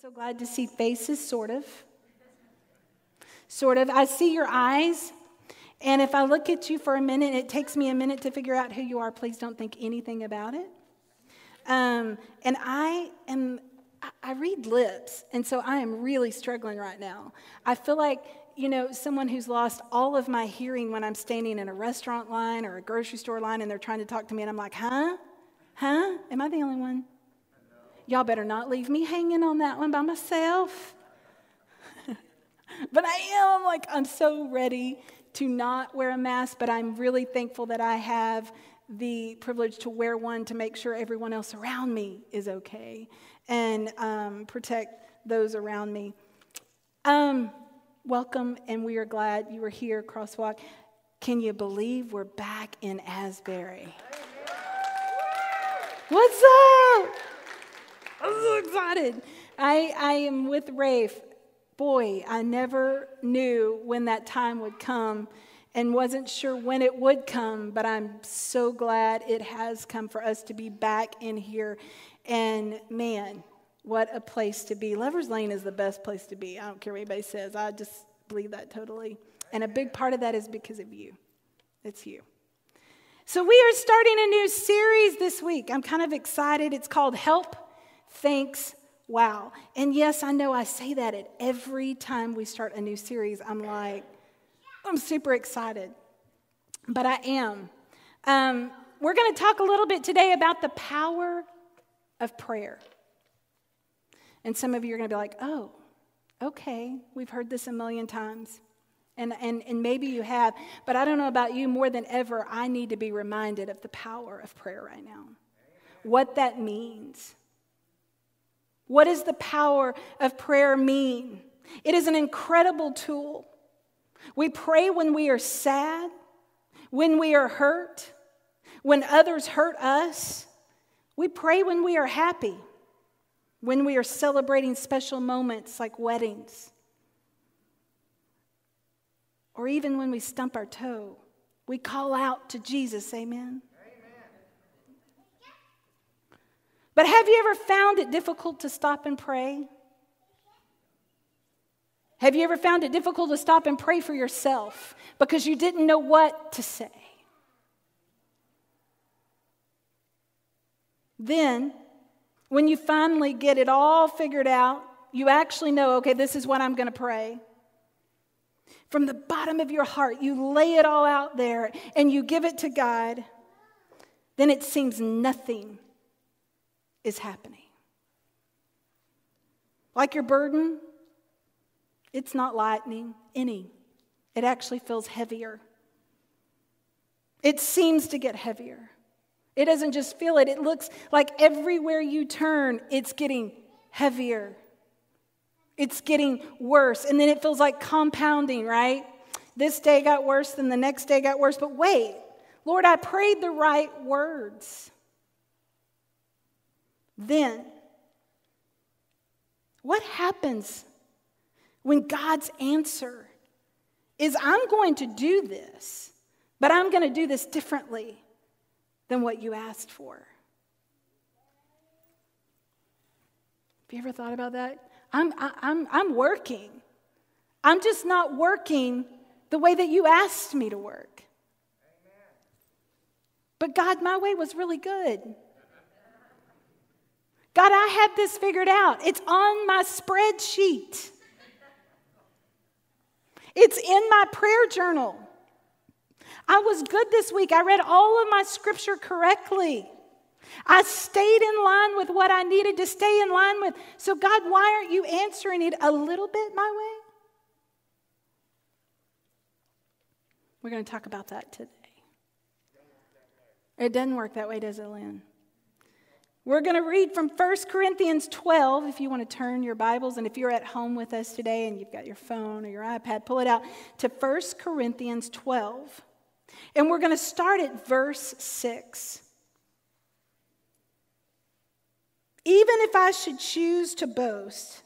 so 0.00 0.12
glad 0.12 0.38
to 0.38 0.46
see 0.46 0.66
faces, 0.66 1.18
sort 1.18 1.50
of. 1.50 1.64
Sort 3.48 3.78
of. 3.78 3.90
I 3.90 4.04
see 4.04 4.32
your 4.32 4.46
eyes, 4.48 5.12
and 5.80 6.00
if 6.00 6.14
I 6.14 6.24
look 6.24 6.48
at 6.48 6.70
you 6.70 6.78
for 6.78 6.94
a 6.94 7.00
minute, 7.00 7.34
it 7.34 7.48
takes 7.48 7.76
me 7.76 7.88
a 7.88 7.94
minute 7.94 8.20
to 8.20 8.30
figure 8.30 8.54
out 8.54 8.72
who 8.72 8.82
you 8.82 9.00
are. 9.00 9.10
Please 9.10 9.38
don't 9.38 9.58
think 9.58 9.76
anything 9.80 10.22
about 10.22 10.54
it. 10.54 10.68
Um, 11.66 12.16
and 12.42 12.56
I 12.60 13.10
am, 13.26 13.58
I 14.22 14.34
read 14.34 14.66
lips, 14.66 15.24
and 15.32 15.44
so 15.44 15.62
I 15.66 15.78
am 15.78 16.00
really 16.00 16.30
struggling 16.30 16.78
right 16.78 17.00
now. 17.00 17.32
I 17.66 17.74
feel 17.74 17.96
like, 17.96 18.22
you 18.54 18.68
know, 18.68 18.92
someone 18.92 19.26
who's 19.26 19.48
lost 19.48 19.80
all 19.90 20.14
of 20.14 20.28
my 20.28 20.46
hearing 20.46 20.92
when 20.92 21.02
I'm 21.02 21.16
standing 21.16 21.58
in 21.58 21.68
a 21.68 21.74
restaurant 21.74 22.30
line 22.30 22.64
or 22.64 22.76
a 22.76 22.82
grocery 22.82 23.18
store 23.18 23.40
line 23.40 23.62
and 23.62 23.70
they're 23.70 23.78
trying 23.78 23.98
to 23.98 24.06
talk 24.06 24.28
to 24.28 24.34
me, 24.34 24.42
and 24.44 24.48
I'm 24.48 24.56
like, 24.56 24.74
huh? 24.74 25.16
Huh? 25.74 26.18
Am 26.30 26.40
I 26.40 26.48
the 26.48 26.62
only 26.62 26.76
one? 26.76 27.04
Y'all 28.08 28.24
better 28.24 28.42
not 28.42 28.70
leave 28.70 28.88
me 28.88 29.04
hanging 29.04 29.42
on 29.42 29.58
that 29.58 29.78
one 29.78 29.90
by 29.90 30.00
myself. 30.00 30.94
but 32.06 33.04
I 33.04 33.16
am 33.34 33.64
like, 33.64 33.84
I'm 33.92 34.06
so 34.06 34.48
ready 34.48 34.98
to 35.34 35.46
not 35.46 35.94
wear 35.94 36.12
a 36.12 36.16
mask, 36.16 36.56
but 36.58 36.70
I'm 36.70 36.96
really 36.96 37.26
thankful 37.26 37.66
that 37.66 37.82
I 37.82 37.96
have 37.96 38.50
the 38.88 39.36
privilege 39.40 39.76
to 39.80 39.90
wear 39.90 40.16
one 40.16 40.46
to 40.46 40.54
make 40.54 40.74
sure 40.74 40.94
everyone 40.94 41.34
else 41.34 41.52
around 41.52 41.92
me 41.92 42.22
is 42.32 42.48
okay 42.48 43.06
and 43.46 43.92
um, 43.98 44.46
protect 44.46 45.28
those 45.28 45.54
around 45.54 45.92
me. 45.92 46.14
Um, 47.04 47.50
welcome, 48.06 48.56
and 48.68 48.86
we 48.86 48.96
are 48.96 49.04
glad 49.04 49.48
you 49.50 49.60
were 49.60 49.68
here, 49.68 50.02
Crosswalk. 50.02 50.60
Can 51.20 51.42
you 51.42 51.52
believe 51.52 52.14
we're 52.14 52.24
back 52.24 52.74
in 52.80 53.00
Asbury? 53.00 53.94
What's 56.08 56.42
up? 56.96 57.10
I'm 58.28 58.42
so 58.42 58.58
excited. 58.58 59.22
I, 59.58 59.94
I 59.96 60.12
am 60.12 60.48
with 60.48 60.68
Rafe. 60.74 61.18
Boy, 61.78 62.24
I 62.28 62.42
never 62.42 63.08
knew 63.22 63.80
when 63.84 64.04
that 64.04 64.26
time 64.26 64.60
would 64.60 64.78
come 64.78 65.28
and 65.74 65.94
wasn't 65.94 66.28
sure 66.28 66.54
when 66.54 66.82
it 66.82 66.94
would 66.94 67.26
come, 67.26 67.70
but 67.70 67.86
I'm 67.86 68.16
so 68.20 68.70
glad 68.70 69.24
it 69.26 69.40
has 69.40 69.86
come 69.86 70.10
for 70.10 70.22
us 70.22 70.42
to 70.42 70.52
be 70.52 70.68
back 70.68 71.14
in 71.22 71.38
here. 71.38 71.78
And 72.26 72.78
man, 72.90 73.42
what 73.82 74.14
a 74.14 74.20
place 74.20 74.62
to 74.64 74.74
be. 74.74 74.94
Lover's 74.94 75.30
Lane 75.30 75.50
is 75.50 75.62
the 75.62 75.72
best 75.72 76.04
place 76.04 76.26
to 76.26 76.36
be. 76.36 76.58
I 76.58 76.66
don't 76.66 76.82
care 76.82 76.92
what 76.92 76.98
anybody 76.98 77.22
says. 77.22 77.56
I 77.56 77.70
just 77.70 77.92
believe 78.28 78.50
that 78.50 78.70
totally. 78.70 79.16
And 79.54 79.64
a 79.64 79.68
big 79.68 79.94
part 79.94 80.12
of 80.12 80.20
that 80.20 80.34
is 80.34 80.48
because 80.48 80.80
of 80.80 80.92
you. 80.92 81.16
It's 81.82 82.06
you. 82.06 82.20
So, 83.24 83.42
we 83.42 83.54
are 83.54 83.72
starting 83.74 84.16
a 84.18 84.26
new 84.26 84.48
series 84.48 85.18
this 85.18 85.42
week. 85.42 85.70
I'm 85.72 85.82
kind 85.82 86.02
of 86.02 86.12
excited. 86.12 86.74
It's 86.74 86.88
called 86.88 87.14
Help 87.14 87.67
thanks, 88.10 88.74
wow. 89.06 89.52
And 89.76 89.94
yes, 89.94 90.22
I 90.22 90.32
know 90.32 90.52
I 90.52 90.64
say 90.64 90.94
that 90.94 91.14
at 91.14 91.30
every 91.40 91.94
time 91.94 92.34
we 92.34 92.44
start 92.44 92.74
a 92.74 92.80
new 92.80 92.96
series. 92.96 93.40
I'm 93.46 93.62
like, 93.62 94.04
I'm 94.84 94.96
super 94.96 95.34
excited, 95.34 95.90
but 96.86 97.06
I 97.06 97.16
am. 97.24 97.70
Um, 98.24 98.70
we're 99.00 99.14
going 99.14 99.34
to 99.34 99.40
talk 99.40 99.60
a 99.60 99.64
little 99.64 99.86
bit 99.86 100.02
today 100.02 100.32
about 100.32 100.60
the 100.60 100.70
power 100.70 101.44
of 102.20 102.36
prayer. 102.36 102.78
And 104.44 104.56
some 104.56 104.74
of 104.74 104.84
you 104.84 104.94
are 104.94 104.98
going 104.98 105.08
to 105.08 105.14
be 105.14 105.18
like, 105.18 105.36
oh, 105.40 105.70
okay, 106.42 106.96
we've 107.14 107.30
heard 107.30 107.50
this 107.50 107.66
a 107.66 107.72
million 107.72 108.06
times. 108.06 108.60
And, 109.16 109.34
and, 109.40 109.62
and 109.66 109.82
maybe 109.82 110.06
you 110.06 110.22
have, 110.22 110.54
but 110.86 110.94
I 110.94 111.04
don't 111.04 111.18
know 111.18 111.26
about 111.28 111.52
you, 111.52 111.66
more 111.66 111.90
than 111.90 112.06
ever, 112.06 112.46
I 112.48 112.68
need 112.68 112.90
to 112.90 112.96
be 112.96 113.10
reminded 113.10 113.68
of 113.68 113.80
the 113.80 113.88
power 113.88 114.38
of 114.38 114.54
prayer 114.54 114.82
right 114.84 115.04
now. 115.04 115.24
What 116.04 116.36
that 116.36 116.60
means. 116.60 117.34
What 118.88 119.04
does 119.04 119.22
the 119.22 119.34
power 119.34 119.94
of 120.18 120.36
prayer 120.36 120.76
mean? 120.76 121.42
It 121.84 121.94
is 121.94 122.06
an 122.06 122.16
incredible 122.16 122.92
tool. 122.92 123.46
We 124.34 124.48
pray 124.48 124.90
when 124.90 125.14
we 125.14 125.30
are 125.30 125.38
sad, 125.38 126.10
when 126.90 127.18
we 127.18 127.34
are 127.34 127.48
hurt, 127.48 128.12
when 128.82 129.04
others 129.04 129.46
hurt 129.48 129.76
us. 129.76 130.46
We 131.16 131.28
pray 131.28 131.62
when 131.62 131.84
we 131.84 131.96
are 131.96 132.06
happy, 132.06 132.56
when 133.60 133.84
we 133.84 133.96
are 133.96 134.02
celebrating 134.02 134.74
special 134.74 135.20
moments 135.20 135.78
like 135.78 135.98
weddings, 135.98 136.72
or 139.54 139.68
even 139.68 139.98
when 139.98 140.10
we 140.10 140.20
stump 140.20 140.56
our 140.56 140.66
toe. 140.66 141.16
We 141.66 141.76
call 141.76 142.14
out 142.14 142.48
to 142.50 142.58
Jesus, 142.58 143.12
amen. 143.12 143.62
But 146.98 147.06
have 147.06 147.28
you 147.28 147.44
ever 147.46 147.54
found 147.54 148.00
it 148.00 148.10
difficult 148.10 148.58
to 148.62 148.68
stop 148.68 149.06
and 149.06 149.16
pray? 149.16 149.68
Have 152.16 152.34
you 152.34 152.42
ever 152.42 152.56
found 152.56 152.82
it 152.82 152.90
difficult 152.90 153.30
to 153.30 153.36
stop 153.36 153.68
and 153.68 153.78
pray 153.78 154.00
for 154.00 154.14
yourself 154.14 154.96
because 155.20 155.46
you 155.46 155.54
didn't 155.54 155.86
know 155.86 156.00
what 156.00 156.50
to 156.54 156.62
say? 156.64 156.90
Then, 161.20 161.72
when 162.48 162.66
you 162.66 162.76
finally 162.76 163.32
get 163.32 163.58
it 163.58 163.68
all 163.68 164.08
figured 164.08 164.48
out, 164.48 164.82
you 165.12 165.28
actually 165.28 165.70
know, 165.70 165.98
okay, 165.98 166.14
this 166.14 166.34
is 166.34 166.48
what 166.48 166.60
I'm 166.60 166.74
going 166.74 166.88
to 166.88 166.92
pray. 166.92 167.38
From 168.90 169.06
the 169.06 169.14
bottom 169.14 169.60
of 169.60 169.70
your 169.70 169.84
heart, 169.84 170.20
you 170.20 170.48
lay 170.52 170.74
it 170.74 170.84
all 170.84 171.04
out 171.04 171.36
there 171.36 171.70
and 171.94 172.10
you 172.10 172.24
give 172.24 172.44
it 172.44 172.58
to 172.58 172.68
God. 172.68 173.22
Then 174.36 174.50
it 174.50 174.64
seems 174.64 175.00
nothing 175.00 175.78
is 177.04 177.18
happening. 177.18 177.62
Like 179.94 180.14
your 180.14 180.22
burden, 180.22 180.78
it's 182.12 182.34
not 182.34 182.54
lightening 182.54 183.14
any. 183.34 183.70
It 184.34 184.44
actually 184.44 184.78
feels 184.78 185.06
heavier. 185.06 185.60
It 187.42 187.60
seems 187.60 188.08
to 188.08 188.18
get 188.18 188.36
heavier. 188.36 188.90
It 189.56 189.64
doesn't 189.64 189.92
just 189.92 190.18
feel 190.18 190.36
it, 190.38 190.48
it 190.48 190.62
looks 190.62 190.88
like 191.10 191.30
everywhere 191.40 192.00
you 192.00 192.24
turn, 192.26 192.80
it's 192.90 193.12
getting 193.12 193.52
heavier. 193.90 194.56
It's 195.76 196.00
getting 196.00 196.42
worse. 196.60 197.04
And 197.04 197.18
then 197.18 197.28
it 197.28 197.42
feels 197.42 197.58
like 197.58 197.80
compounding, 197.80 198.66
right? 198.66 199.04
This 199.56 199.80
day 199.80 200.02
got 200.02 200.24
worse, 200.24 200.52
then 200.52 200.68
the 200.68 200.76
next 200.76 201.06
day 201.06 201.20
got 201.20 201.40
worse. 201.40 201.56
But 201.56 201.74
wait, 201.74 202.14
Lord, 202.64 202.84
I 202.84 202.96
prayed 202.96 203.40
the 203.40 203.50
right 203.50 203.90
words. 204.04 204.90
Then, 207.18 207.64
what 209.82 210.02
happens 210.04 210.84
when 211.82 212.06
God's 212.06 212.50
answer 212.60 213.26
is, 214.18 214.36
I'm 214.40 214.68
going 214.68 214.94
to 214.96 215.06
do 215.06 215.42
this, 215.42 216.12
but 216.60 216.70
I'm 216.70 216.90
going 216.90 217.02
to 217.02 217.14
do 217.14 217.26
this 217.26 217.44
differently 217.44 218.22
than 219.08 219.22
what 219.22 219.42
you 219.42 219.54
asked 219.54 219.90
for? 219.90 220.14
Have 220.14 220.22
you 223.92 223.98
ever 223.98 224.12
thought 224.12 224.34
about 224.34 224.52
that? 224.52 224.78
I'm, 225.12 225.32
I'm, 225.38 225.88
I'm 225.90 226.14
working. 226.14 226.70
I'm 227.64 227.82
just 227.82 228.04
not 228.04 228.36
working 228.36 229.06
the 229.50 229.58
way 229.58 229.74
that 229.74 229.88
you 229.88 230.06
asked 230.06 230.54
me 230.54 230.68
to 230.68 230.78
work. 230.78 231.24
But 233.58 233.74
God, 233.74 234.02
my 234.02 234.18
way 234.18 234.34
was 234.34 234.54
really 234.54 234.76
good. 234.76 235.34
God, 237.58 237.72
I 237.72 237.88
have 238.02 238.14
this 238.14 238.38
figured 238.38 238.68
out. 238.68 239.04
It's 239.04 239.20
on 239.26 239.66
my 239.66 239.82
spreadsheet, 239.84 241.10
it's 243.56 243.78
in 243.78 244.08
my 244.08 244.26
prayer 244.30 244.68
journal. 244.70 245.16
I 246.46 246.60
was 246.60 246.84
good 246.84 247.10
this 247.10 247.32
week. 247.32 247.50
I 247.50 247.62
read 247.62 247.80
all 247.80 248.22
of 248.22 248.28
my 248.30 248.44
scripture 248.46 248.96
correctly. 248.96 249.90
I 250.66 250.82
stayed 250.82 251.42
in 251.42 251.64
line 251.64 251.96
with 251.96 252.10
what 252.10 252.30
I 252.30 252.44
needed 252.44 252.76
to 252.76 252.86
stay 252.86 253.20
in 253.22 253.32
line 253.32 253.60
with. 253.60 253.74
So, 253.96 254.14
God, 254.14 254.42
why 254.44 254.78
aren't 254.78 254.92
you 254.92 255.04
answering 255.04 255.60
it 255.60 255.74
a 255.80 255.90
little 255.90 256.28
bit 256.28 256.52
my 256.54 256.72
way? 256.76 257.04
We're 260.62 260.70
going 260.70 260.84
to 260.84 260.90
talk 260.90 261.06
about 261.06 261.26
that 261.28 261.50
today. 261.50 261.68
It 263.76 263.92
doesn't 263.92 264.14
work 264.14 264.34
that 264.34 264.48
way, 264.48 264.60
does 264.60 264.78
it, 264.78 264.86
Lynn? 264.86 265.22
We're 266.48 266.62
going 266.62 266.76
to 266.76 266.88
read 266.88 267.12
from 267.12 267.28
1 267.28 267.56
Corinthians 267.68 268.26
12 268.28 268.86
if 268.86 269.00
you 269.00 269.10
want 269.10 269.28
to 269.28 269.36
turn 269.36 269.62
your 269.62 269.74
Bibles. 269.74 270.16
And 270.16 270.26
if 270.26 270.38
you're 270.38 270.50
at 270.50 270.64
home 270.64 270.94
with 270.94 271.12
us 271.12 271.34
today 271.34 271.68
and 271.68 271.78
you've 271.78 271.92
got 271.92 272.06
your 272.06 272.16
phone 272.16 272.64
or 272.64 272.68
your 272.70 272.84
iPad, 272.84 273.26
pull 273.26 273.40
it 273.40 273.46
out 273.46 273.60
to 273.98 274.08
1 274.08 274.40
Corinthians 274.58 275.28
12. 275.28 276.00
And 276.74 276.88
we're 276.88 277.00
going 277.00 277.12
to 277.12 277.18
start 277.18 277.60
at 277.60 277.86
verse 277.86 278.34
6. 278.38 279.20
Even 282.46 282.76
if 282.78 282.96
I 282.96 283.10
should 283.10 283.38
choose 283.38 283.94
to 283.96 284.06
boast, 284.06 284.80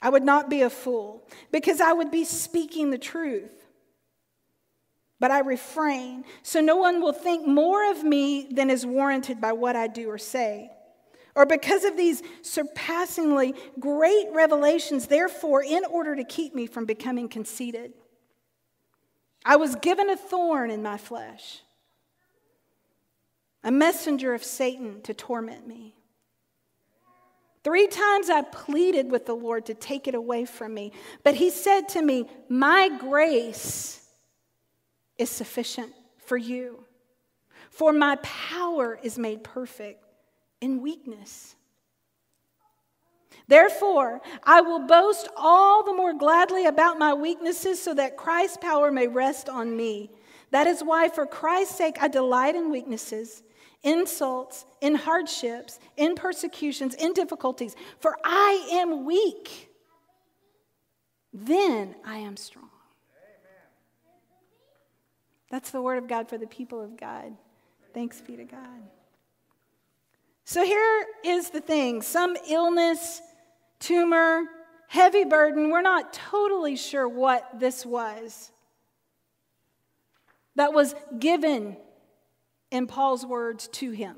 I 0.00 0.08
would 0.08 0.22
not 0.22 0.48
be 0.48 0.62
a 0.62 0.70
fool 0.70 1.26
because 1.50 1.80
I 1.80 1.92
would 1.92 2.12
be 2.12 2.22
speaking 2.22 2.92
the 2.92 2.98
truth 2.98 3.63
but 5.24 5.30
I 5.30 5.38
refrain, 5.38 6.22
so 6.42 6.60
no 6.60 6.76
one 6.76 7.00
will 7.00 7.14
think 7.14 7.46
more 7.46 7.90
of 7.90 8.04
me 8.04 8.46
than 8.50 8.68
is 8.68 8.84
warranted 8.84 9.40
by 9.40 9.52
what 9.52 9.74
I 9.74 9.86
do 9.86 10.10
or 10.10 10.18
say. 10.18 10.70
or 11.34 11.46
because 11.46 11.84
of 11.84 11.96
these 11.96 12.22
surpassingly 12.42 13.54
great 13.80 14.26
revelations, 14.32 15.06
therefore, 15.06 15.64
in 15.64 15.82
order 15.86 16.14
to 16.14 16.24
keep 16.24 16.54
me 16.54 16.66
from 16.66 16.84
becoming 16.84 17.30
conceited, 17.30 17.94
I 19.46 19.56
was 19.56 19.76
given 19.76 20.10
a 20.10 20.16
thorn 20.18 20.70
in 20.70 20.82
my 20.82 20.98
flesh, 20.98 21.62
a 23.62 23.72
messenger 23.72 24.34
of 24.34 24.44
Satan 24.44 25.00
to 25.04 25.14
torment 25.14 25.66
me. 25.66 25.96
Three 27.62 27.86
times 27.86 28.28
I 28.28 28.42
pleaded 28.42 29.10
with 29.10 29.24
the 29.24 29.34
Lord 29.34 29.64
to 29.66 29.74
take 29.74 30.06
it 30.06 30.14
away 30.14 30.44
from 30.44 30.74
me, 30.74 30.92
but 31.22 31.34
He 31.34 31.48
said 31.48 31.88
to 31.88 32.02
me, 32.02 32.28
My 32.50 32.90
grace 32.90 34.02
is 35.18 35.30
sufficient 35.30 35.92
for 36.18 36.36
you, 36.36 36.84
for 37.70 37.92
my 37.92 38.16
power 38.16 38.98
is 39.02 39.18
made 39.18 39.44
perfect 39.44 40.04
in 40.60 40.80
weakness. 40.80 41.54
Therefore, 43.46 44.22
I 44.42 44.62
will 44.62 44.86
boast 44.86 45.28
all 45.36 45.84
the 45.84 45.92
more 45.92 46.14
gladly 46.14 46.66
about 46.66 46.98
my 46.98 47.12
weaknesses 47.12 47.80
so 47.80 47.92
that 47.94 48.16
Christ's 48.16 48.56
power 48.56 48.90
may 48.90 49.06
rest 49.06 49.48
on 49.48 49.76
me. 49.76 50.10
That 50.50 50.66
is 50.66 50.80
why, 50.80 51.08
for 51.08 51.26
Christ's 51.26 51.76
sake, 51.76 51.96
I 52.00 52.08
delight 52.08 52.54
in 52.54 52.70
weaknesses, 52.70 53.42
insults, 53.82 54.64
in 54.80 54.94
hardships, 54.94 55.78
in 55.96 56.14
persecutions, 56.14 56.94
in 56.94 57.12
difficulties. 57.12 57.76
For 57.98 58.16
I 58.24 58.68
am 58.72 59.04
weak. 59.04 59.68
Then 61.32 61.96
I 62.04 62.18
am 62.18 62.36
strong. 62.36 62.70
That's 65.50 65.70
the 65.70 65.82
word 65.82 65.98
of 65.98 66.08
God 66.08 66.28
for 66.28 66.38
the 66.38 66.46
people 66.46 66.80
of 66.80 66.96
God. 66.96 67.36
Thanks 67.92 68.20
be 68.20 68.36
to 68.36 68.44
God. 68.44 68.82
So 70.44 70.64
here 70.64 71.06
is 71.24 71.50
the 71.50 71.60
thing 71.60 72.02
some 72.02 72.36
illness, 72.48 73.22
tumor, 73.78 74.44
heavy 74.88 75.24
burden, 75.24 75.70
we're 75.70 75.82
not 75.82 76.12
totally 76.12 76.76
sure 76.76 77.08
what 77.08 77.58
this 77.58 77.86
was 77.86 78.50
that 80.56 80.72
was 80.72 80.94
given 81.18 81.76
in 82.70 82.86
Paul's 82.86 83.26
words 83.26 83.68
to 83.68 83.90
him. 83.90 84.16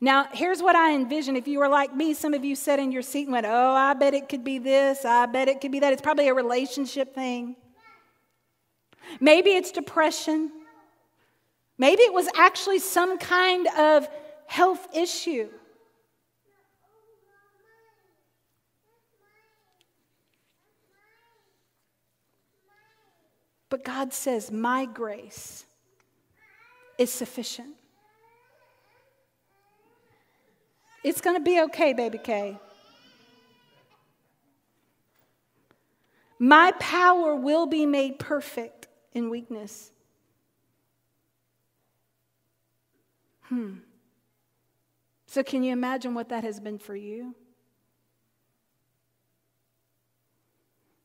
Now, 0.00 0.28
here's 0.32 0.62
what 0.62 0.76
I 0.76 0.94
envision. 0.94 1.36
If 1.36 1.48
you 1.48 1.58
were 1.58 1.68
like 1.68 1.94
me, 1.94 2.14
some 2.14 2.34
of 2.34 2.44
you 2.44 2.54
sat 2.54 2.78
in 2.78 2.92
your 2.92 3.02
seat 3.02 3.24
and 3.24 3.32
went, 3.32 3.46
Oh, 3.46 3.74
I 3.74 3.94
bet 3.94 4.14
it 4.14 4.28
could 4.28 4.44
be 4.44 4.58
this. 4.58 5.04
I 5.04 5.26
bet 5.26 5.48
it 5.48 5.60
could 5.60 5.72
be 5.72 5.80
that. 5.80 5.92
It's 5.92 6.02
probably 6.02 6.28
a 6.28 6.34
relationship 6.34 7.14
thing. 7.14 7.56
Maybe 9.20 9.50
it's 9.50 9.72
depression. 9.72 10.50
Maybe 11.76 12.02
it 12.02 12.12
was 12.12 12.28
actually 12.36 12.78
some 12.78 13.18
kind 13.18 13.66
of 13.78 14.08
health 14.46 14.88
issue. 14.94 15.48
But 23.70 23.84
God 23.84 24.12
says, 24.12 24.50
My 24.50 24.86
grace 24.86 25.66
is 26.96 27.12
sufficient. 27.12 27.74
It's 31.04 31.20
going 31.20 31.36
to 31.36 31.42
be 31.42 31.60
okay, 31.62 31.92
baby 31.92 32.18
K. 32.18 32.58
My 36.38 36.72
power 36.78 37.34
will 37.34 37.66
be 37.66 37.84
made 37.84 38.18
perfect 38.18 38.77
in 39.12 39.30
weakness. 39.30 39.90
Hmm. 43.42 43.76
So, 45.26 45.42
can 45.42 45.62
you 45.62 45.72
imagine 45.72 46.14
what 46.14 46.30
that 46.30 46.44
has 46.44 46.60
been 46.60 46.78
for 46.78 46.96
you? 46.96 47.34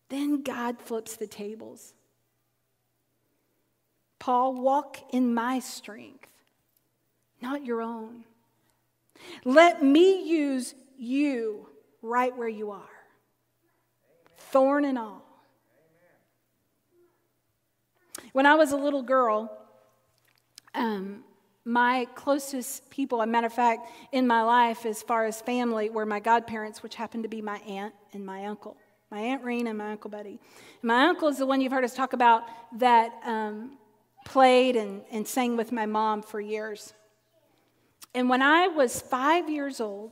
Then 0.09 0.43
God 0.43 0.79
flips 0.79 1.15
the 1.15 1.27
tables. 1.27 1.93
Paul, 4.19 4.53
walk 4.53 4.97
in 5.11 5.33
my 5.33 5.59
strength, 5.59 6.29
not 7.41 7.65
your 7.65 7.81
own. 7.81 8.23
Let 9.43 9.83
me 9.83 10.23
use 10.23 10.75
you 10.97 11.67
right 12.01 12.35
where 12.37 12.47
you 12.47 12.71
are, 12.71 12.83
thorn 14.37 14.85
and 14.85 14.97
all. 14.97 15.32
When 18.33 18.45
I 18.45 18.55
was 18.55 18.71
a 18.71 18.77
little 18.77 19.03
girl, 19.03 19.51
um, 20.75 21.23
my 21.65 22.07
closest 22.15 22.89
people, 22.89 23.21
a 23.21 23.27
matter 23.27 23.47
of 23.47 23.53
fact, 23.53 23.87
in 24.11 24.27
my 24.27 24.43
life, 24.43 24.85
as 24.85 25.01
far 25.01 25.25
as 25.25 25.41
family, 25.41 25.89
were 25.89 26.05
my 26.05 26.19
godparents, 26.19 26.83
which 26.83 26.95
happened 26.95 27.23
to 27.23 27.29
be 27.29 27.41
my 27.41 27.57
aunt 27.59 27.93
and 28.11 28.25
my 28.25 28.45
uncle. 28.45 28.75
My 29.11 29.19
Aunt 29.19 29.43
Reen 29.43 29.67
and 29.67 29.77
my 29.77 29.91
Uncle 29.91 30.09
Buddy. 30.09 30.39
And 30.81 30.87
my 30.87 31.05
uncle 31.05 31.27
is 31.27 31.37
the 31.37 31.45
one 31.45 31.61
you've 31.61 31.71
heard 31.71 31.83
us 31.83 31.93
talk 31.93 32.13
about 32.13 32.45
that 32.79 33.11
um, 33.23 33.77
played 34.25 34.75
and, 34.75 35.03
and 35.11 35.27
sang 35.27 35.55
with 35.55 35.71
my 35.71 35.85
mom 35.85 36.23
for 36.23 36.41
years. 36.41 36.95
And 38.15 38.27
when 38.27 38.41
I 38.41 38.69
was 38.69 38.99
five 38.99 39.51
years 39.51 39.79
old, 39.79 40.11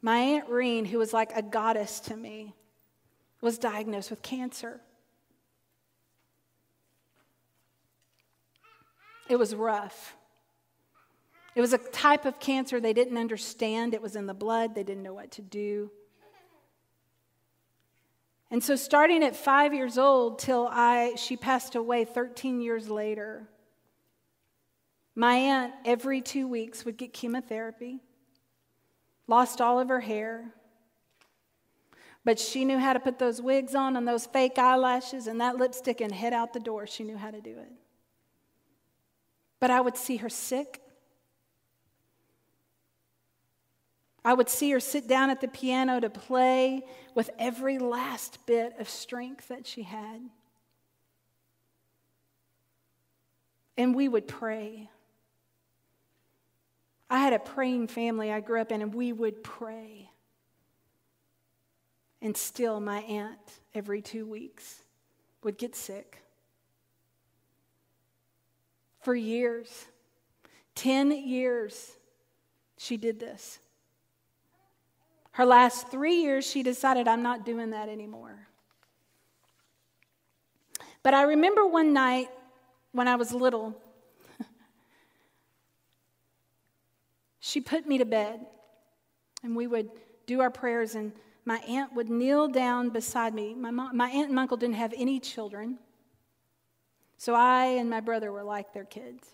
my 0.00 0.16
Aunt 0.18 0.48
Reen, 0.48 0.84
who 0.84 0.98
was 0.98 1.12
like 1.12 1.32
a 1.34 1.42
goddess 1.42 1.98
to 2.00 2.16
me, 2.16 2.54
was 3.40 3.58
diagnosed 3.58 4.10
with 4.10 4.22
cancer. 4.22 4.80
It 9.28 9.38
was 9.38 9.54
rough. 9.54 10.16
It 11.54 11.60
was 11.60 11.72
a 11.72 11.78
type 11.78 12.24
of 12.24 12.38
cancer 12.38 12.80
they 12.80 12.92
didn't 12.92 13.18
understand. 13.18 13.92
It 13.92 14.00
was 14.00 14.16
in 14.16 14.26
the 14.26 14.34
blood, 14.34 14.74
they 14.74 14.84
didn't 14.84 15.02
know 15.02 15.14
what 15.14 15.32
to 15.32 15.42
do. 15.42 15.90
And 18.50 18.62
so, 18.62 18.76
starting 18.76 19.22
at 19.22 19.36
five 19.36 19.74
years 19.74 19.98
old 19.98 20.38
till 20.38 20.68
I, 20.70 21.14
she 21.16 21.36
passed 21.36 21.74
away 21.74 22.04
13 22.04 22.60
years 22.62 22.88
later, 22.88 23.46
my 25.14 25.34
aunt 25.34 25.74
every 25.84 26.22
two 26.22 26.48
weeks 26.48 26.84
would 26.84 26.96
get 26.96 27.12
chemotherapy, 27.12 28.00
lost 29.26 29.60
all 29.60 29.80
of 29.80 29.88
her 29.88 30.00
hair, 30.00 30.54
but 32.24 32.38
she 32.38 32.64
knew 32.64 32.78
how 32.78 32.92
to 32.92 33.00
put 33.00 33.18
those 33.18 33.42
wigs 33.42 33.74
on 33.74 33.96
and 33.96 34.06
those 34.06 34.26
fake 34.26 34.58
eyelashes 34.58 35.26
and 35.26 35.40
that 35.40 35.56
lipstick 35.56 36.00
and 36.00 36.12
head 36.12 36.32
out 36.32 36.52
the 36.52 36.60
door. 36.60 36.86
She 36.86 37.04
knew 37.04 37.16
how 37.16 37.30
to 37.30 37.40
do 37.40 37.50
it. 37.50 37.72
But 39.60 39.70
I 39.70 39.80
would 39.80 39.96
see 39.96 40.16
her 40.18 40.28
sick. 40.28 40.80
I 44.24 44.34
would 44.34 44.48
see 44.48 44.70
her 44.72 44.80
sit 44.80 45.08
down 45.08 45.30
at 45.30 45.40
the 45.40 45.48
piano 45.48 46.00
to 46.00 46.10
play 46.10 46.84
with 47.14 47.30
every 47.38 47.78
last 47.78 48.44
bit 48.46 48.78
of 48.78 48.88
strength 48.88 49.48
that 49.48 49.66
she 49.66 49.82
had. 49.82 50.20
And 53.76 53.94
we 53.94 54.08
would 54.08 54.28
pray. 54.28 54.90
I 57.08 57.20
had 57.20 57.32
a 57.32 57.38
praying 57.38 57.88
family 57.88 58.30
I 58.30 58.40
grew 58.40 58.60
up 58.60 58.70
in, 58.70 58.82
and 58.82 58.92
we 58.92 59.12
would 59.12 59.42
pray. 59.42 60.10
And 62.20 62.36
still, 62.36 62.80
my 62.80 62.98
aunt, 62.98 63.38
every 63.74 64.02
two 64.02 64.26
weeks, 64.26 64.82
would 65.42 65.56
get 65.56 65.74
sick. 65.74 66.22
For 69.00 69.14
years, 69.14 69.86
10 70.74 71.10
years, 71.12 71.92
she 72.76 72.96
did 72.96 73.18
this. 73.18 73.58
Her 75.32 75.46
last 75.46 75.88
three 75.88 76.16
years, 76.16 76.44
she 76.44 76.62
decided, 76.62 77.06
I'm 77.06 77.22
not 77.22 77.46
doing 77.46 77.70
that 77.70 77.88
anymore. 77.88 78.48
But 81.02 81.14
I 81.14 81.22
remember 81.22 81.66
one 81.66 81.92
night 81.92 82.28
when 82.92 83.06
I 83.06 83.16
was 83.16 83.32
little, 83.32 83.80
she 87.40 87.60
put 87.60 87.86
me 87.86 87.98
to 87.98 88.04
bed, 88.04 88.46
and 89.42 89.54
we 89.54 89.66
would 89.66 89.90
do 90.26 90.40
our 90.40 90.50
prayers, 90.50 90.94
and 90.96 91.12
my 91.44 91.58
aunt 91.68 91.94
would 91.94 92.10
kneel 92.10 92.48
down 92.48 92.90
beside 92.90 93.32
me. 93.32 93.54
My, 93.54 93.70
mom, 93.70 93.96
my 93.96 94.10
aunt 94.10 94.30
and 94.30 94.38
uncle 94.38 94.56
didn't 94.56 94.74
have 94.74 94.92
any 94.96 95.20
children, 95.20 95.78
so 97.18 97.34
I 97.34 97.66
and 97.78 97.90
my 97.90 98.00
brother 98.00 98.32
were 98.32 98.44
like 98.44 98.72
their 98.72 98.84
kids. 98.84 99.28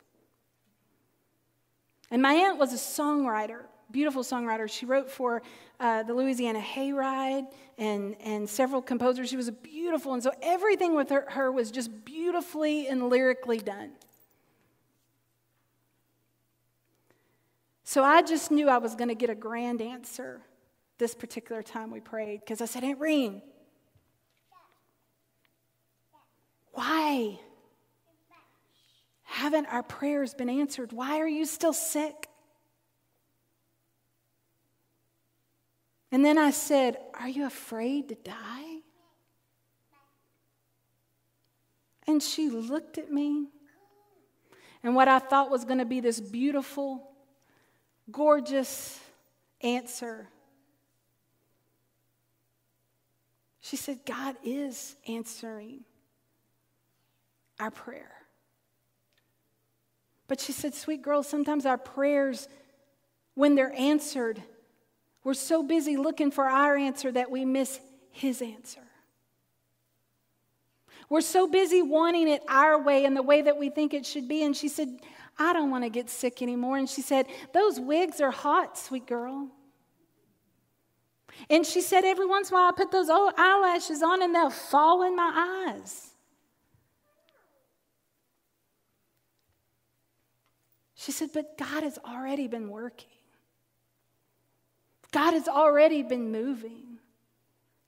And 2.10 2.20
my 2.20 2.34
aunt 2.34 2.58
was 2.58 2.72
a 2.72 2.76
songwriter 2.76 3.62
beautiful 3.94 4.22
songwriter. 4.22 4.68
She 4.68 4.86
wrote 4.86 5.08
for 5.08 5.40
uh, 5.78 6.02
the 6.02 6.12
Louisiana 6.14 6.60
Hayride 6.60 7.46
and, 7.78 8.16
and 8.20 8.48
several 8.48 8.82
composers. 8.82 9.30
She 9.30 9.36
was 9.36 9.50
beautiful. 9.50 10.14
And 10.14 10.22
so 10.22 10.32
everything 10.42 10.94
with 10.94 11.10
her, 11.10 11.26
her 11.30 11.50
was 11.52 11.70
just 11.70 12.04
beautifully 12.04 12.88
and 12.88 13.08
lyrically 13.08 13.58
done. 13.58 13.92
So 17.84 18.02
I 18.02 18.22
just 18.22 18.50
knew 18.50 18.68
I 18.68 18.78
was 18.78 18.96
going 18.96 19.08
to 19.08 19.14
get 19.14 19.30
a 19.30 19.34
grand 19.34 19.80
answer 19.80 20.40
this 20.98 21.14
particular 21.14 21.62
time 21.62 21.90
we 21.90 22.00
prayed 22.00 22.40
because 22.40 22.60
I 22.60 22.64
said, 22.64 22.82
Aunt 22.82 22.98
Reen, 22.98 23.42
why 26.72 27.38
haven't 29.34 29.66
our 29.66 29.82
prayers 29.82 30.32
been 30.32 30.48
answered? 30.48 30.92
Why 30.92 31.18
are 31.18 31.28
you 31.28 31.44
still 31.44 31.72
sick? 31.72 32.28
And 36.12 36.24
then 36.24 36.38
I 36.38 36.52
said, 36.52 36.98
Are 37.18 37.28
you 37.28 37.44
afraid 37.44 38.10
to 38.10 38.14
die? 38.14 38.78
And 42.06 42.22
she 42.22 42.48
looked 42.48 42.96
at 42.96 43.10
me. 43.10 43.48
And 44.84 44.94
what 44.94 45.08
I 45.08 45.18
thought 45.18 45.50
was 45.50 45.64
going 45.64 45.78
to 45.78 45.84
be 45.84 45.98
this 45.98 46.20
beautiful, 46.20 47.10
gorgeous 48.12 49.00
answer, 49.62 50.28
she 53.60 53.76
said, 53.76 53.98
God 54.06 54.36
is 54.44 54.94
answering 55.08 55.80
our 57.58 57.72
prayer. 57.72 58.23
But 60.28 60.40
she 60.40 60.52
said, 60.52 60.74
Sweet 60.74 61.02
girl, 61.02 61.22
sometimes 61.22 61.66
our 61.66 61.78
prayers, 61.78 62.48
when 63.34 63.54
they're 63.54 63.74
answered, 63.76 64.42
we're 65.24 65.34
so 65.34 65.62
busy 65.62 65.96
looking 65.96 66.30
for 66.30 66.44
our 66.44 66.76
answer 66.76 67.10
that 67.10 67.30
we 67.30 67.46
miss 67.46 67.80
his 68.10 68.42
answer. 68.42 68.82
We're 71.08 71.22
so 71.22 71.46
busy 71.46 71.82
wanting 71.82 72.28
it 72.28 72.42
our 72.48 72.80
way 72.80 73.04
and 73.04 73.16
the 73.16 73.22
way 73.22 73.42
that 73.42 73.56
we 73.56 73.70
think 73.70 73.94
it 73.94 74.04
should 74.06 74.28
be. 74.28 74.42
And 74.44 74.56
she 74.56 74.68
said, 74.68 74.88
I 75.38 75.52
don't 75.52 75.70
want 75.70 75.84
to 75.84 75.90
get 75.90 76.10
sick 76.10 76.42
anymore. 76.42 76.76
And 76.76 76.88
she 76.88 77.02
said, 77.02 77.26
Those 77.52 77.80
wigs 77.80 78.20
are 78.20 78.30
hot, 78.30 78.78
sweet 78.78 79.06
girl. 79.06 79.48
And 81.50 81.66
she 81.66 81.80
said, 81.80 82.04
Every 82.04 82.26
once 82.26 82.50
in 82.50 82.54
a 82.54 82.58
while, 82.58 82.68
I 82.68 82.72
put 82.72 82.90
those 82.90 83.08
old 83.10 83.32
eyelashes 83.36 84.02
on 84.02 84.22
and 84.22 84.34
they'll 84.34 84.50
fall 84.50 85.02
in 85.02 85.16
my 85.16 85.74
eyes. 85.74 86.13
She 91.04 91.12
said, 91.12 91.30
But 91.34 91.58
God 91.58 91.82
has 91.82 91.98
already 91.98 92.48
been 92.48 92.70
working. 92.70 93.10
God 95.12 95.34
has 95.34 95.48
already 95.48 96.02
been 96.02 96.32
moving. 96.32 96.98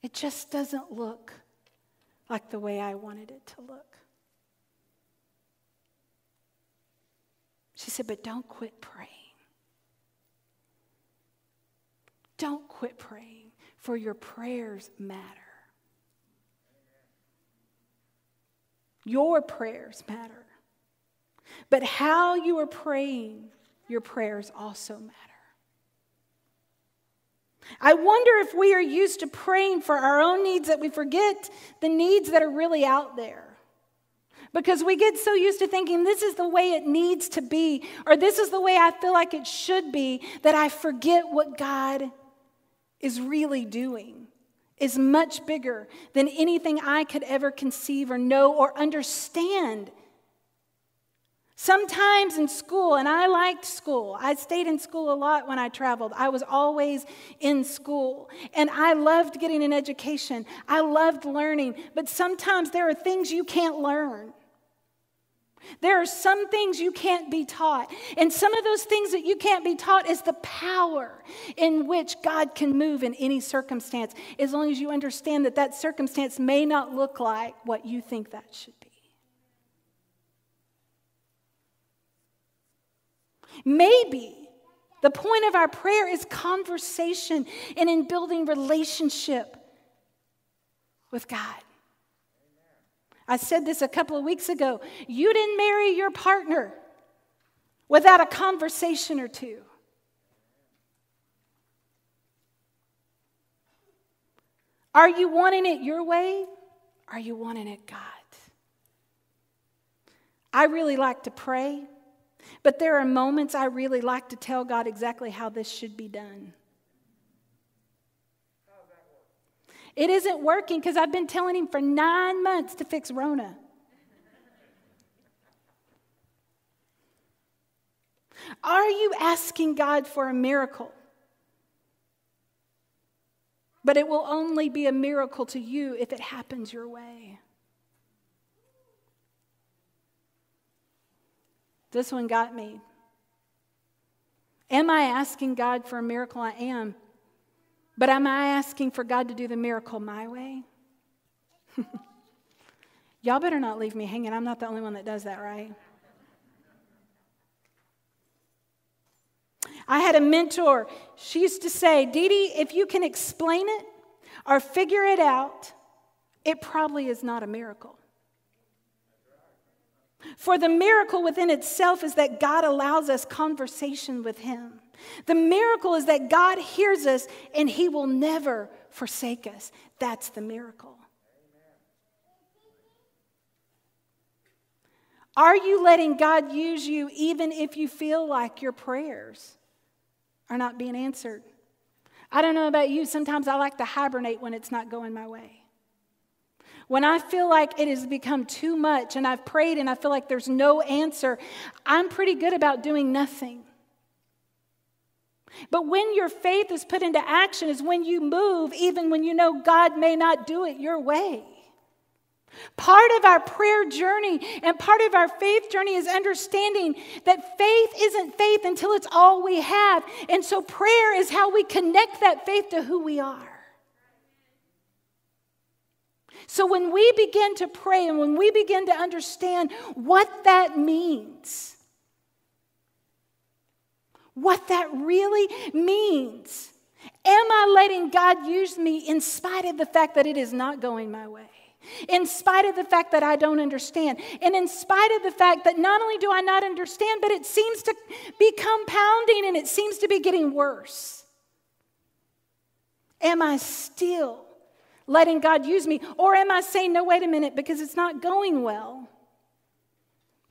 It 0.03 0.13
just 0.13 0.51
doesn't 0.51 0.93
look 0.93 1.33
like 2.29 2.51
the 2.51 2.59
way 2.59 2.79
I 2.79 2.95
wanted 2.95 3.31
it 3.31 3.47
to 3.57 3.63
look. 3.63 3.97
She 7.75 7.91
said, 7.91 8.07
But 8.07 8.23
don't 8.23 8.47
quit 8.47 8.83
praying. 8.83 9.09
Don't 12.37 12.69
quit 12.69 12.99
praying, 12.99 13.53
for 13.79 13.97
your 13.97 14.13
prayers 14.13 14.91
matter. 14.99 15.23
Your 19.07 19.41
prayers 19.41 20.05
matter. 20.07 20.46
But 21.71 21.83
how 21.83 22.35
you 22.35 22.59
are 22.59 22.67
praying, 22.67 23.49
your 23.88 24.00
prayers 24.00 24.50
also 24.57 24.99
matter. 24.99 25.12
I 27.81 27.95
wonder 27.95 28.31
if 28.38 28.55
we 28.55 28.75
are 28.75 28.81
used 28.81 29.21
to 29.21 29.26
praying 29.26 29.81
for 29.83 29.97
our 29.97 30.21
own 30.21 30.45
needs 30.45 30.69
that 30.69 30.81
we 30.81 30.88
forget 30.88 31.50
the 31.81 31.88
needs 31.88 32.31
that 32.31 32.43
are 32.43 32.50
really 32.50 32.85
out 32.85 33.17
there. 33.17 33.43
Because 34.53 34.85
we 34.85 34.97
get 34.97 35.19
so 35.19 35.35
used 35.35 35.59
to 35.59 35.67
thinking 35.67 36.05
this 36.05 36.23
is 36.23 36.37
the 36.37 36.49
way 36.49 36.73
it 36.73 36.87
needs 36.87 37.29
to 37.31 37.43
be, 37.43 37.85
or 38.07 38.17
this 38.17 38.38
is 38.38 38.50
the 38.50 38.61
way 38.61 38.76
I 38.76 38.93
feel 38.93 39.12
like 39.12 39.35
it 39.35 39.47
should 39.47 39.93
be, 39.93 40.23
that 40.43 40.55
I 40.55 40.69
forget 40.69 41.25
what 41.29 41.59
God 41.59 42.11
is 43.00 43.21
really 43.21 43.65
doing 43.65 44.29
is 44.79 44.99
much 44.99 45.45
bigger 45.47 45.88
than 46.12 46.29
anything 46.29 46.81
I 46.81 47.05
could 47.05 47.23
ever 47.25 47.50
conceive 47.50 48.11
or 48.11 48.19
know 48.19 48.55
or 48.55 48.79
understand 48.79 49.91
Sometimes 51.59 52.37
in 52.37 52.49
school, 52.49 52.97
and 52.97 53.09
I 53.09 53.27
liked 53.29 53.65
school. 53.65 54.19
I 54.21 54.35
stayed 54.35 54.67
in 54.67 54.79
school 54.79 55.11
a 55.11 55.17
lot 55.17 55.49
when 55.49 55.59
I 55.59 55.71
traveled. 55.71 56.13
I 56.15 56.29
was 56.29 56.43
always 56.47 57.07
in 57.41 57.65
school. 57.65 58.29
And 58.53 58.69
I 58.69 58.93
loved 58.93 59.41
getting 59.41 59.65
an 59.65 59.73
education. 59.73 60.45
I 60.69 60.81
loved 60.81 61.25
learning. 61.25 61.77
But 61.95 62.11
sometimes 62.11 62.73
there 62.73 62.87
are 62.91 62.95
things 62.95 63.31
you 63.33 63.43
can't 63.43 63.79
learn. 63.79 64.35
There 65.81 66.01
are 66.01 66.07
some 66.07 66.49
things 66.51 66.79
you 66.79 66.93
can't 66.93 67.31
be 67.31 67.47
taught. 67.47 67.91
And 68.19 68.31
some 68.31 68.55
of 68.55 68.63
those 68.63 68.83
things 68.83 69.13
that 69.13 69.25
you 69.25 69.37
can't 69.37 69.65
be 69.65 69.77
taught 69.77 70.07
is 70.07 70.21
the 70.21 70.35
power 70.35 71.25
in 71.57 71.87
which 71.87 72.17
God 72.23 72.55
can 72.55 72.77
move 72.77 73.03
in 73.03 73.15
any 73.15 73.41
circumstance, 73.41 74.13
as 74.39 74.53
long 74.53 74.71
as 74.71 74.79
you 74.79 74.91
understand 74.91 75.47
that 75.47 75.55
that 75.55 75.75
circumstance 75.75 76.39
may 76.39 76.67
not 76.67 76.95
look 76.95 77.19
like 77.19 77.55
what 77.65 77.87
you 77.87 78.03
think 78.03 78.33
that 78.33 78.45
should 78.53 78.79
be. 78.81 78.86
Maybe 83.65 84.49
the 85.03 85.11
point 85.11 85.45
of 85.47 85.55
our 85.55 85.69
prayer 85.69 86.09
is 86.09 86.25
conversation 86.25 87.47
and 87.77 87.89
in 87.89 88.09
building 88.09 88.47
relationship 88.47 89.57
with 91.11 91.29
God. 91.29 91.63
I 93.29 93.37
said 93.37 93.67
this 93.67 93.83
a 93.83 93.89
couple 93.89 94.17
of 94.17 94.25
weeks 94.25 94.49
ago. 94.49 94.81
You 95.07 95.33
didn't 95.33 95.57
marry 95.57 95.97
your 95.97 96.11
partner 96.11 96.73
without 97.89 98.21
a 98.21 98.27
conversation 98.27 99.21
or 99.21 99.29
two. 99.29 99.63
Are 104.95 105.09
you 105.09 105.29
wanting 105.29 105.67
it 105.67 105.83
your 105.83 106.05
way? 106.05 106.47
Are 107.09 107.19
you 107.19 107.37
wanting 107.37 107.69
it 107.69 107.87
God? 107.87 108.01
I 110.53 110.65
really 110.65 110.97
like 110.97 111.25
to 111.25 111.31
pray. 111.31 111.83
But 112.62 112.79
there 112.79 112.99
are 112.99 113.05
moments 113.05 113.55
I 113.55 113.67
really 113.67 114.00
like 114.00 114.29
to 114.31 114.37
tell 114.37 114.65
God 114.65 114.87
exactly 114.87 115.31
how 115.31 115.49
this 115.49 115.71
should 115.71 115.97
be 115.97 116.09
done. 116.09 116.53
It 119.95 120.11
isn't 120.11 120.43
working 120.43 120.79
because 120.79 120.97
I've 120.97 121.12
been 121.12 121.26
telling 121.26 121.57
him 121.57 121.69
for 121.69 121.81
nine 121.81 122.43
months 122.43 122.75
to 122.76 122.85
fix 122.85 123.11
Rona. 123.11 123.57
Are 128.62 128.88
you 128.88 129.12
asking 129.19 129.75
God 129.75 130.07
for 130.07 130.29
a 130.29 130.35
miracle? 130.35 130.93
But 133.85 133.97
it 133.97 134.07
will 134.07 134.25
only 134.26 134.69
be 134.69 134.87
a 134.87 134.93
miracle 134.93 135.47
to 135.47 135.59
you 135.61 135.97
if 135.99 136.12
it 136.12 136.21
happens 136.21 136.73
your 136.73 136.88
way. 136.88 137.38
This 141.97 142.12
one 142.12 142.26
got 142.26 142.55
me. 142.55 142.79
Am 144.71 144.91
I 144.91 145.05
asking 145.05 145.55
God 145.55 145.88
for 145.88 145.99
a 145.99 146.03
miracle? 146.03 146.43
I 146.43 146.50
am. 146.50 146.95
But 147.97 148.11
am 148.11 148.26
I 148.26 148.49
asking 148.49 148.91
for 148.91 149.03
God 149.03 149.29
to 149.29 149.35
do 149.35 149.49
the 149.49 149.57
miracle 149.57 149.99
my 149.99 150.29
way? 150.29 150.62
Y'all 153.23 153.41
better 153.41 153.59
not 153.59 153.79
leave 153.79 153.95
me 153.95 154.05
hanging. 154.05 154.35
I'm 154.35 154.45
not 154.45 154.61
the 154.61 154.69
only 154.69 154.83
one 154.83 154.93
that 154.93 155.07
does 155.07 155.25
that, 155.25 155.41
right? 155.41 155.73
I 159.88 160.00
had 160.00 160.17
a 160.17 160.21
mentor. 160.21 160.88
She 161.17 161.41
used 161.41 161.62
to 161.62 161.71
say, 161.71 162.05
Dee 162.05 162.29
Dee, 162.29 162.53
if 162.59 162.75
you 162.75 162.85
can 162.85 163.05
explain 163.05 163.67
it 163.71 163.87
or 164.45 164.61
figure 164.61 165.05
it 165.05 165.19
out, 165.19 165.73
it 166.45 166.61
probably 166.61 167.07
is 167.07 167.23
not 167.23 167.43
a 167.43 167.47
miracle. 167.47 167.99
For 170.37 170.59
the 170.59 170.69
miracle 170.69 171.23
within 171.23 171.51
itself 171.51 172.03
is 172.03 172.15
that 172.15 172.41
God 172.41 172.65
allows 172.65 173.09
us 173.09 173.25
conversation 173.25 174.23
with 174.23 174.39
Him. 174.39 174.81
The 175.27 175.35
miracle 175.35 175.95
is 175.95 176.07
that 176.07 176.31
God 176.31 176.59
hears 176.59 177.07
us 177.07 177.27
and 177.55 177.69
He 177.69 177.89
will 177.89 178.07
never 178.07 178.71
forsake 178.91 179.47
us. 179.47 179.73
That's 179.99 180.31
the 180.31 180.41
miracle. 180.41 180.97
Are 185.37 185.57
you 185.57 185.85
letting 185.85 186.17
God 186.17 186.53
use 186.53 186.87
you 186.87 187.11
even 187.15 187.53
if 187.53 187.77
you 187.77 187.89
feel 187.89 188.27
like 188.27 188.63
your 188.63 188.73
prayers 188.73 189.59
are 190.49 190.57
not 190.57 190.79
being 190.79 190.97
answered? 190.97 191.43
I 192.33 192.41
don't 192.41 192.55
know 192.55 192.69
about 192.69 192.89
you, 192.89 193.05
sometimes 193.05 193.47
I 193.47 193.57
like 193.57 193.77
to 193.79 193.85
hibernate 193.85 194.41
when 194.41 194.55
it's 194.55 194.73
not 194.73 194.91
going 194.91 195.13
my 195.13 195.27
way. 195.27 195.56
When 196.88 197.05
I 197.05 197.19
feel 197.19 197.49
like 197.49 197.81
it 197.81 197.88
has 197.88 198.07
become 198.07 198.45
too 198.45 198.76
much 198.76 199.16
and 199.16 199.26
I've 199.26 199.45
prayed 199.45 199.78
and 199.78 199.90
I 199.90 199.97
feel 199.97 200.11
like 200.11 200.28
there's 200.28 200.49
no 200.49 200.81
answer, 200.83 201.38
I'm 201.85 202.09
pretty 202.09 202.35
good 202.35 202.52
about 202.52 202.83
doing 202.83 203.12
nothing. 203.12 203.62
But 205.71 205.87
when 205.87 206.14
your 206.14 206.28
faith 206.28 206.71
is 206.71 206.85
put 206.85 207.02
into 207.02 207.19
action, 207.19 207.69
is 207.69 207.83
when 207.83 208.05
you 208.05 208.21
move, 208.21 208.73
even 208.75 209.11
when 209.11 209.25
you 209.25 209.35
know 209.35 209.61
God 209.62 209.99
may 209.99 210.14
not 210.14 210.47
do 210.47 210.64
it 210.64 210.78
your 210.78 211.00
way. 211.00 211.43
Part 212.76 213.11
of 213.19 213.25
our 213.25 213.40
prayer 213.40 213.88
journey 213.88 214.40
and 214.62 214.78
part 214.78 215.00
of 215.02 215.14
our 215.14 215.28
faith 215.28 215.71
journey 215.71 215.95
is 215.95 216.07
understanding 216.07 216.95
that 217.25 217.59
faith 217.59 217.90
isn't 217.99 218.38
faith 218.38 218.61
until 218.64 218.93
it's 218.93 219.09
all 219.11 219.43
we 219.43 219.61
have. 219.61 220.05
And 220.28 220.45
so 220.45 220.62
prayer 220.62 221.19
is 221.19 221.31
how 221.31 221.52
we 221.52 221.64
connect 221.64 222.21
that 222.21 222.47
faith 222.47 222.71
to 222.71 222.83
who 222.83 223.02
we 223.02 223.19
are. 223.21 223.56
So 226.47 226.67
when 226.67 226.93
we 226.93 227.12
begin 227.17 227.55
to 227.57 227.69
pray 227.69 228.07
and 228.07 228.19
when 228.19 228.37
we 228.37 228.50
begin 228.50 228.87
to 228.87 228.93
understand 228.93 229.73
what 229.95 230.45
that 230.45 230.79
means, 230.79 231.76
what 234.35 234.69
that 234.69 234.88
really 234.93 235.49
means, 235.73 236.73
Am 237.25 237.47
I 237.50 237.73
letting 237.75 238.11
God 238.11 238.47
use 238.47 238.79
me 238.79 238.99
in 238.99 239.21
spite 239.21 239.65
of 239.65 239.79
the 239.79 239.87
fact 239.87 240.15
that 240.15 240.26
it 240.26 240.37
is 240.37 240.53
not 240.53 240.81
going 240.81 241.11
my 241.11 241.26
way? 241.26 241.50
In 242.09 242.26
spite 242.26 242.65
of 242.65 242.75
the 242.75 242.85
fact 242.85 243.12
that 243.12 243.23
I 243.23 243.37
don't 243.37 243.61
understand, 243.61 244.19
and 244.43 244.55
in 244.57 244.67
spite 244.67 245.11
of 245.17 245.23
the 245.23 245.31
fact 245.31 245.65
that 245.65 245.79
not 245.79 246.00
only 246.00 246.19
do 246.19 246.33
I 246.33 246.41
not 246.41 246.65
understand, 246.65 247.21
but 247.21 247.31
it 247.31 247.47
seems 247.47 247.83
to 247.83 247.95
be 248.38 248.53
compounding 248.53 249.47
and 249.47 249.57
it 249.57 249.69
seems 249.69 249.99
to 249.99 250.09
be 250.09 250.21
getting 250.21 250.53
worse. 250.53 251.25
Am 253.21 253.41
I 253.41 253.57
still 253.57 254.46
letting 255.07 255.41
God 255.41 255.67
use 255.67 255.87
me? 255.87 256.01
Or 256.19 256.35
am 256.35 256.51
I 256.51 256.61
saying, 256.61 256.93
no, 256.93 257.05
wait 257.05 257.23
a 257.23 257.29
minute, 257.29 257.55
because 257.57 257.81
it's 257.81 257.97
not 257.97 258.23
going 258.23 258.63
well? 258.63 259.09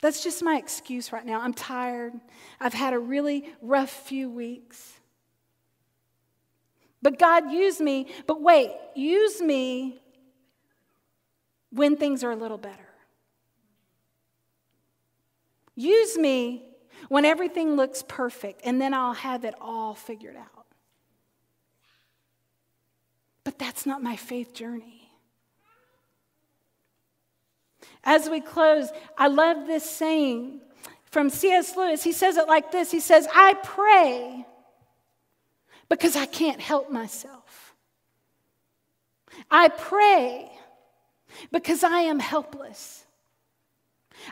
That's 0.02 0.24
just 0.24 0.44
my 0.44 0.58
excuse 0.58 1.12
right 1.12 1.26
now. 1.26 1.42
I'm 1.42 1.54
tired. 1.54 2.14
I've 2.60 2.74
had 2.74 2.94
a 2.94 3.00
really 3.00 3.52
rough 3.62 3.90
few 3.90 4.30
weeks. 4.30 4.94
But 7.02 7.20
God, 7.20 7.52
use 7.52 7.80
me. 7.80 8.08
But 8.28 8.42
wait, 8.42 8.72
use 8.96 9.42
me 9.42 10.02
when 11.72 11.98
things 11.98 12.24
are 12.24 12.32
a 12.32 12.36
little 12.36 12.58
better. 12.58 12.90
Use 15.76 16.18
me 16.18 16.64
when 17.10 17.26
everything 17.26 17.76
looks 17.76 18.04
perfect, 18.08 18.62
and 18.64 18.82
then 18.82 18.94
I'll 18.94 19.14
have 19.14 19.44
it 19.44 19.54
all 19.60 19.94
figured 19.94 20.38
out. 20.38 20.65
But 23.46 23.58
that's 23.58 23.86
not 23.86 24.04
my 24.04 24.18
faith 24.18 24.54
journey. 24.54 25.10
As 28.04 28.30
we 28.30 28.42
close, 28.42 28.90
I 29.18 29.28
love 29.28 29.68
this 29.68 29.90
saying 29.90 30.60
from 31.06 31.30
C.S. 31.30 31.78
Lewis. 31.78 32.04
He 32.04 32.12
says 32.12 32.36
it 32.36 32.48
like 32.50 32.72
this 32.74 32.92
He 32.92 33.00
says, 33.00 33.28
I 33.34 33.54
pray 33.64 34.46
because 35.88 36.18
I 36.18 36.26
can't 36.26 36.60
help 36.60 36.92
myself. 36.92 37.74
I 39.50 39.70
pray 39.70 40.52
because 41.52 41.84
I 41.84 42.02
am 42.02 42.20
helpless. 42.20 43.06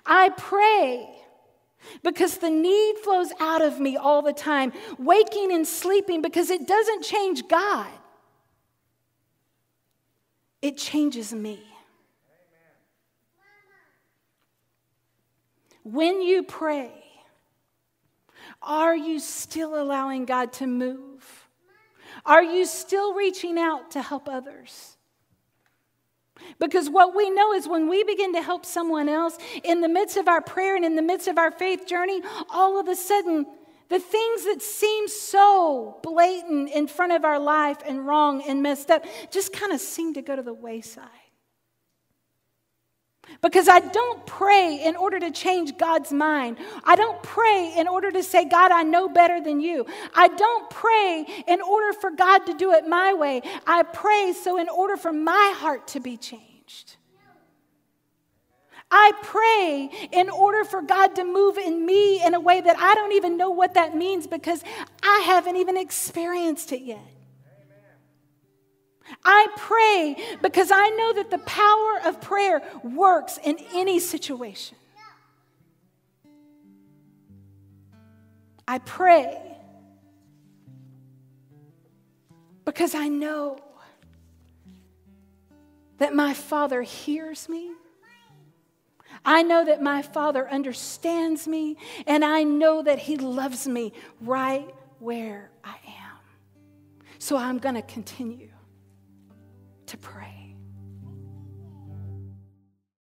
I 0.05 0.29
pray 0.29 1.07
because 2.01 2.37
the 2.37 2.49
need 2.49 2.97
flows 3.03 3.31
out 3.39 3.61
of 3.61 3.79
me 3.79 3.97
all 3.97 4.21
the 4.21 4.33
time, 4.33 4.71
waking 4.97 5.51
and 5.51 5.67
sleeping, 5.67 6.21
because 6.21 6.49
it 6.49 6.67
doesn't 6.67 7.03
change 7.03 7.47
God, 7.47 7.89
it 10.63 10.77
changes 10.77 11.33
me. 11.33 11.59
When 15.83 16.21
you 16.21 16.43
pray, 16.43 16.89
are 18.61 18.95
you 18.95 19.19
still 19.19 19.79
allowing 19.79 20.23
God 20.23 20.53
to 20.53 20.67
move? 20.67 21.49
Are 22.25 22.41
you 22.41 22.65
still 22.65 23.13
reaching 23.13 23.59
out 23.59 23.91
to 23.91 24.01
help 24.01 24.29
others? 24.29 24.95
Because 26.59 26.89
what 26.89 27.13
we 27.13 27.29
know 27.29 27.51
is 27.51 27.67
when 27.67 27.89
we 27.89 28.05
begin 28.05 28.33
to 28.33 28.41
help 28.41 28.65
someone 28.65 29.09
else 29.09 29.37
in 29.65 29.81
the 29.81 29.89
midst 29.89 30.15
of 30.15 30.29
our 30.29 30.39
prayer 30.39 30.77
and 30.77 30.85
in 30.85 30.95
the 30.95 31.01
midst 31.01 31.27
of 31.27 31.37
our 31.37 31.51
faith 31.51 31.85
journey, 31.85 32.21
all 32.49 32.79
of 32.79 32.87
a 32.87 32.95
sudden, 32.95 33.45
the 33.93 33.99
things 33.99 34.45
that 34.45 34.59
seem 34.59 35.07
so 35.07 35.99
blatant 36.01 36.67
in 36.71 36.87
front 36.87 37.11
of 37.11 37.23
our 37.23 37.37
life 37.37 37.77
and 37.85 38.07
wrong 38.07 38.41
and 38.41 38.63
messed 38.63 38.89
up 38.89 39.05
just 39.29 39.53
kind 39.53 39.71
of 39.71 39.79
seem 39.79 40.15
to 40.15 40.23
go 40.23 40.35
to 40.35 40.41
the 40.41 40.51
wayside. 40.51 41.07
Because 43.43 43.69
I 43.69 43.81
don't 43.81 44.25
pray 44.25 44.83
in 44.83 44.95
order 44.95 45.19
to 45.19 45.29
change 45.29 45.77
God's 45.77 46.11
mind. 46.11 46.57
I 46.83 46.95
don't 46.95 47.21
pray 47.21 47.71
in 47.77 47.87
order 47.87 48.09
to 48.09 48.23
say, 48.23 48.45
God, 48.45 48.71
I 48.71 48.81
know 48.81 49.09
better 49.09 49.39
than 49.39 49.61
you. 49.61 49.85
I 50.15 50.27
don't 50.27 50.71
pray 50.71 51.43
in 51.47 51.61
order 51.61 51.93
for 51.93 52.09
God 52.09 52.47
to 52.47 52.55
do 52.55 52.71
it 52.71 52.87
my 52.87 53.13
way. 53.13 53.43
I 53.67 53.83
pray 53.83 54.33
so 54.33 54.57
in 54.57 54.69
order 54.69 54.97
for 54.97 55.13
my 55.13 55.53
heart 55.55 55.85
to 55.89 55.99
be 55.99 56.17
changed. 56.17 56.95
I 58.95 59.11
pray 59.23 59.89
in 60.11 60.29
order 60.29 60.63
for 60.63 60.83
God 60.83 61.15
to 61.15 61.23
move 61.23 61.57
in 61.57 61.83
me 61.83 62.23
in 62.23 62.35
a 62.35 62.39
way 62.39 62.61
that 62.61 62.77
I 62.77 62.93
don't 62.93 63.13
even 63.13 63.37
know 63.37 63.49
what 63.49 63.73
that 63.73 63.95
means 63.95 64.27
because 64.27 64.63
I 65.01 65.23
haven't 65.25 65.55
even 65.55 65.77
experienced 65.77 66.71
it 66.71 66.83
yet. 66.83 66.99
I 69.25 69.47
pray 69.57 70.37
because 70.43 70.69
I 70.71 70.89
know 70.89 71.13
that 71.13 71.31
the 71.31 71.39
power 71.39 72.01
of 72.05 72.21
prayer 72.21 72.61
works 72.83 73.39
in 73.43 73.57
any 73.73 73.99
situation. 73.99 74.77
I 78.67 78.77
pray 78.77 79.41
because 82.63 82.93
I 82.93 83.07
know 83.07 83.57
that 85.97 86.13
my 86.13 86.35
Father 86.35 86.83
hears 86.83 87.49
me. 87.49 87.71
I 89.25 89.43
know 89.43 89.65
that 89.65 89.81
my 89.81 90.01
Father 90.01 90.49
understands 90.49 91.47
me, 91.47 91.77
and 92.07 92.23
I 92.25 92.43
know 92.43 92.83
that 92.83 92.99
He 92.99 93.17
loves 93.17 93.67
me 93.67 93.93
right 94.21 94.73
where 94.99 95.51
I 95.63 95.75
am. 95.87 96.19
So 97.19 97.37
I'm 97.37 97.57
going 97.57 97.75
to 97.75 97.81
continue 97.81 98.51
to 99.87 99.97
pray. 99.97 100.22